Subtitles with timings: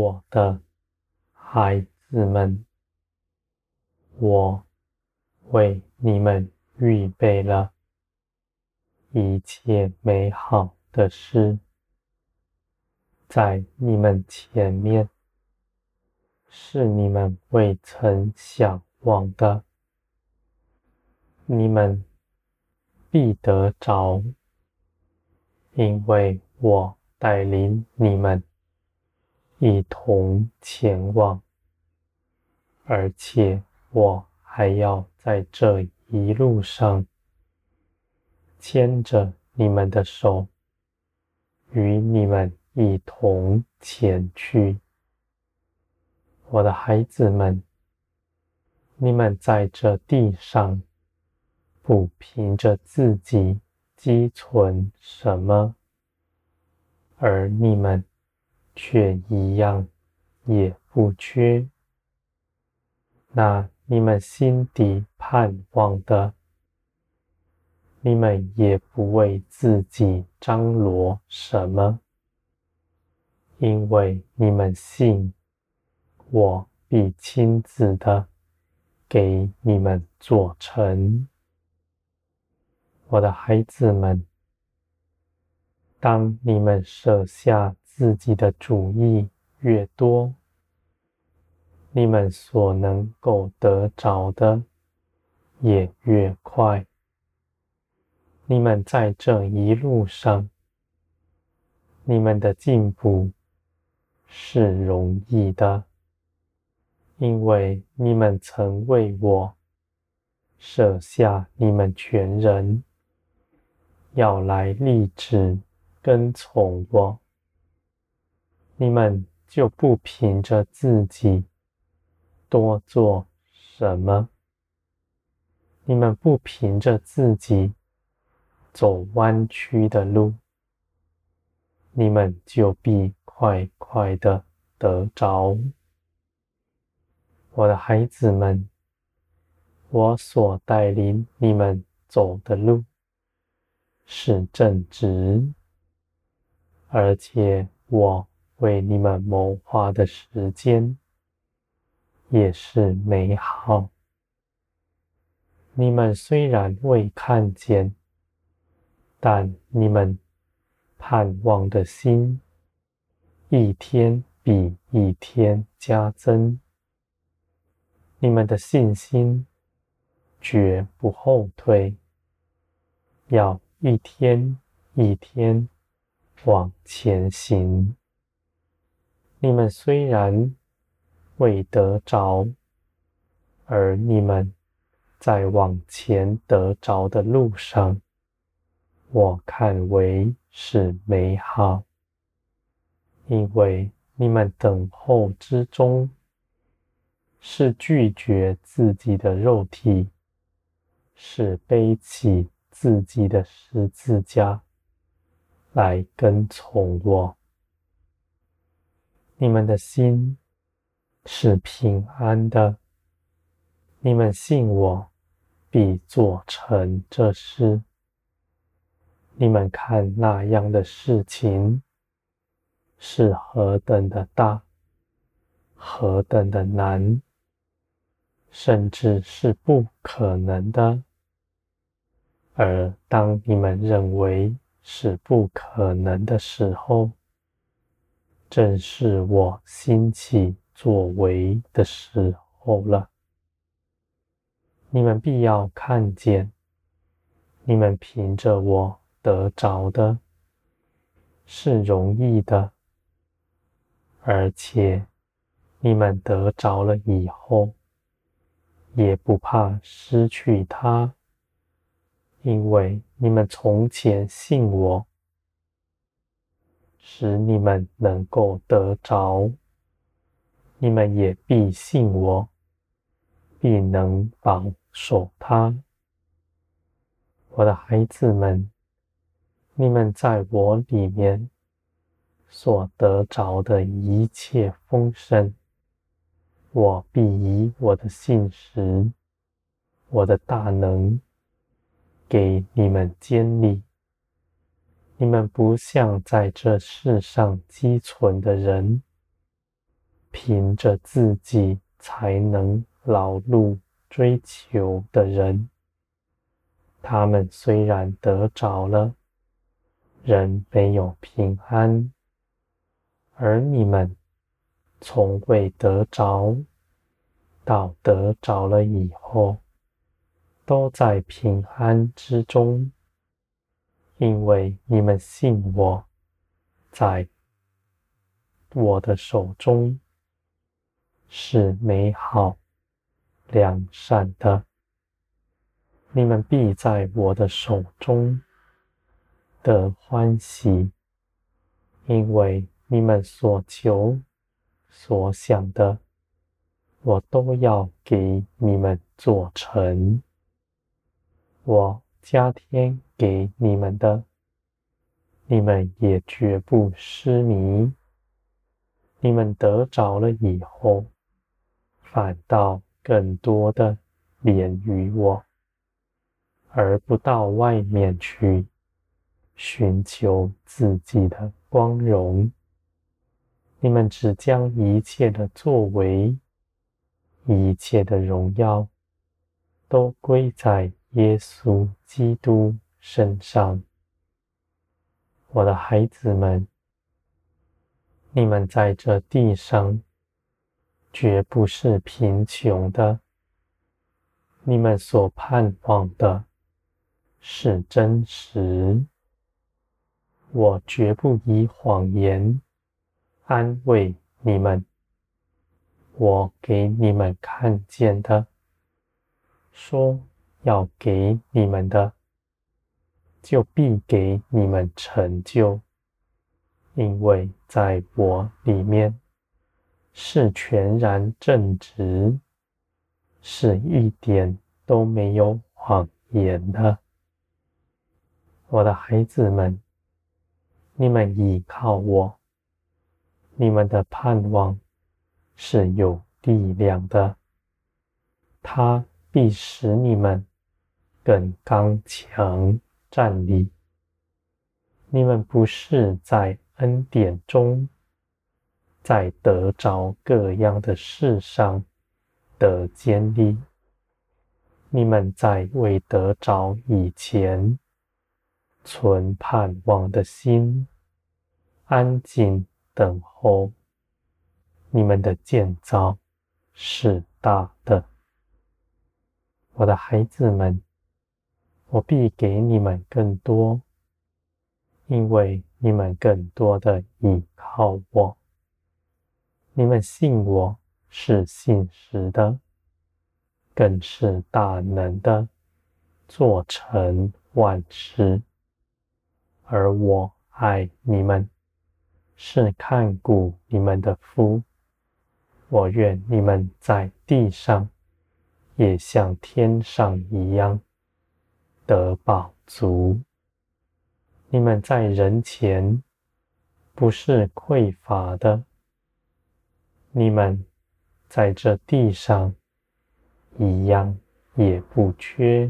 [0.00, 0.58] 我的
[1.30, 2.64] 孩子们，
[4.16, 4.64] 我
[5.50, 7.70] 为你们预备了
[9.10, 11.58] 一切美好的事，
[13.28, 15.06] 在你们前面，
[16.48, 19.62] 是你们未曾想望的，
[21.44, 22.02] 你们
[23.10, 24.24] 必得着，
[25.74, 28.42] 因为我带领你们。
[29.62, 31.38] 一同前往，
[32.86, 37.06] 而且我还要在这一路上
[38.58, 40.46] 牵着你们的手，
[41.72, 44.78] 与你们一同前去。
[46.48, 47.62] 我的孩子们，
[48.96, 50.82] 你们在这地上
[51.82, 53.60] 不凭着自己
[53.94, 55.74] 积存什么，
[57.18, 58.02] 而你们
[58.82, 59.86] 却一样
[60.46, 61.68] 也不缺。
[63.30, 66.32] 那你们心底盼望的，
[68.00, 72.00] 你们也不为自己张罗什么，
[73.58, 75.30] 因为你们信。
[76.30, 78.26] 我必亲自的
[79.06, 81.28] 给你们做成，
[83.08, 84.24] 我的孩子们。
[85.98, 89.28] 当你们舍下自己的主意
[89.60, 90.32] 越多，
[91.90, 94.62] 你们所能够得着的
[95.60, 96.86] 也越快。
[98.46, 100.48] 你们在这一路上，
[102.04, 103.30] 你们的进步
[104.26, 105.84] 是容易的。
[107.18, 109.54] 因为你们曾为我
[110.58, 112.82] 舍下你们全人，
[114.14, 115.58] 要来立志
[116.00, 117.18] 跟从我，
[118.82, 121.44] 你们就不凭着自己
[122.48, 124.30] 多做什么，
[125.84, 127.74] 你们不凭着自己
[128.72, 130.32] 走弯曲的路，
[131.92, 134.42] 你们就必快快的
[134.78, 135.58] 得着。
[137.50, 138.66] 我的孩子们，
[139.90, 142.82] 我所带领你们走的路
[144.06, 145.52] 是正直，
[146.88, 148.26] 而且我
[148.60, 150.96] 为你们谋划的时间
[152.30, 153.90] 也是美好。
[155.74, 157.94] 你们虽然未看见，
[159.18, 160.18] 但你们
[160.98, 162.40] 盼望的心
[163.48, 166.60] 一天比一天加增。
[168.18, 169.46] 你们的信心
[170.40, 171.94] 绝不后退，
[173.28, 174.58] 要一天
[174.94, 175.66] 一天
[176.44, 177.96] 往前行。
[179.42, 180.54] 你们虽然
[181.38, 182.46] 未得着，
[183.64, 184.52] 而你们
[185.18, 187.98] 在往前得着的路上，
[189.10, 191.82] 我看为是美好，
[193.28, 196.08] 因为你们等候之中。
[197.42, 200.10] 是拒绝自己的肉体，
[201.14, 204.60] 是背起自己的十字架
[205.72, 207.34] 来跟从我。
[209.42, 210.36] 你们的心
[211.24, 212.76] 是平安的，
[214.00, 215.08] 你们信我，
[215.70, 217.80] 必做成这事。
[219.36, 221.82] 你们看那样的事情
[222.98, 224.60] 是何等的大，
[225.74, 227.22] 何等的难。
[228.50, 231.02] 甚至是不可能的，
[232.52, 237.10] 而当你们认为是不可能的时候，
[238.50, 243.08] 正是我兴起作为的时候了。
[244.90, 246.50] 你们必要看见，
[247.62, 250.18] 你们凭着我得着的
[251.46, 252.72] 是容易的，
[254.22, 255.06] 而且
[255.78, 257.72] 你们得着了以后，
[258.94, 261.14] 也不怕失去它，
[262.42, 265.06] 因为你们从前信我，
[267.12, 269.50] 使你们能够得着，
[270.78, 272.48] 你们也必信我，
[273.58, 275.76] 必能保守他。
[277.48, 278.70] 我的孩子们，
[279.74, 281.50] 你们在我里面
[282.48, 285.52] 所得着的一切丰盛。
[286.70, 289.10] 我必以我的信实、
[290.10, 291.20] 我的大能
[292.28, 293.82] 给你们建立。
[295.22, 299.02] 你们不像在这世上积存的人，
[300.30, 303.76] 凭着自己才能劳碌
[304.08, 305.68] 追求的人，
[307.02, 309.14] 他们虽然得着了，
[310.24, 312.10] 仍没有平安；
[313.34, 314.16] 而你们
[315.02, 316.56] 从未得着，
[317.62, 319.58] 到得着了以后，
[320.64, 322.90] 都在平安之中，
[324.20, 326.04] 因为你们信我，
[326.92, 327.26] 在
[328.74, 329.98] 我的手中
[331.30, 332.58] 是美好
[333.48, 334.62] 良善的，
[336.12, 338.38] 你们必在我的手中
[339.62, 340.92] 的欢喜，
[342.04, 344.20] 因为你们所求
[344.90, 345.98] 所想的，
[347.00, 350.22] 我都要给你们做成。
[351.64, 354.22] 我加添给你们的，
[355.46, 357.92] 你们也绝不失迷。
[359.20, 361.04] 你们得着了以后，
[362.00, 363.96] 反倒更多的
[364.40, 365.44] 连于我，
[366.68, 368.64] 而不到外面去
[369.56, 372.50] 寻求自己的光荣。
[373.80, 376.36] 你们只将一切的作为、
[377.44, 378.86] 一切的荣耀，
[379.88, 383.82] 都归在耶稣基督身上，
[385.48, 386.68] 我的孩子们，
[388.30, 390.00] 你们在这地上
[391.12, 393.18] 绝不是贫穷的，
[394.62, 396.44] 你们所盼望的
[397.40, 399.04] 是真实。
[400.52, 402.60] 我绝不以谎言
[403.46, 404.84] 安慰你们，
[406.12, 408.46] 我给你们看见的，
[409.72, 410.20] 说。
[410.62, 412.12] 要给你们的，
[413.40, 415.80] 就必给你们成就，
[416.94, 419.18] 因为在我里面
[420.12, 422.38] 是全然正直，
[423.40, 426.98] 是一点都没有谎言的。
[428.68, 429.80] 我的孩子们，
[430.94, 432.38] 你们倚靠我，
[433.56, 434.78] 你们的盼望
[435.56, 437.34] 是有力量的，
[438.60, 440.46] 他必使你们。
[441.22, 442.80] 更刚强
[443.10, 443.68] 站立。
[445.08, 447.88] 你们不是在恩典中，
[449.02, 451.84] 在得着各样的事上
[452.58, 453.56] 的坚立。
[454.88, 457.78] 你们在未得着以前，
[458.82, 460.86] 存盼望的心，
[461.84, 463.70] 安静等候。
[464.90, 466.16] 你们的建造
[466.72, 468.04] 是大的，
[469.74, 470.80] 我的孩子们。
[471.92, 473.80] 我必给你们更多，
[475.08, 478.36] 因为你们更多的倚靠我。
[479.72, 480.78] 你们信我
[481.08, 482.60] 是信实的，
[483.74, 485.48] 更是大能的，
[486.28, 488.40] 做成万事。
[489.64, 491.50] 而我爱你们，
[492.36, 494.62] 是看顾你们的夫。
[495.68, 497.88] 我愿你们在地上，
[498.76, 500.80] 也像天上一样。
[501.90, 503.20] 得饱足，
[504.48, 506.00] 你们在人前
[506.94, 508.62] 不是匮乏的，
[510.12, 510.64] 你们
[511.28, 512.54] 在这地上
[513.58, 514.16] 一样
[514.54, 515.68] 也不缺。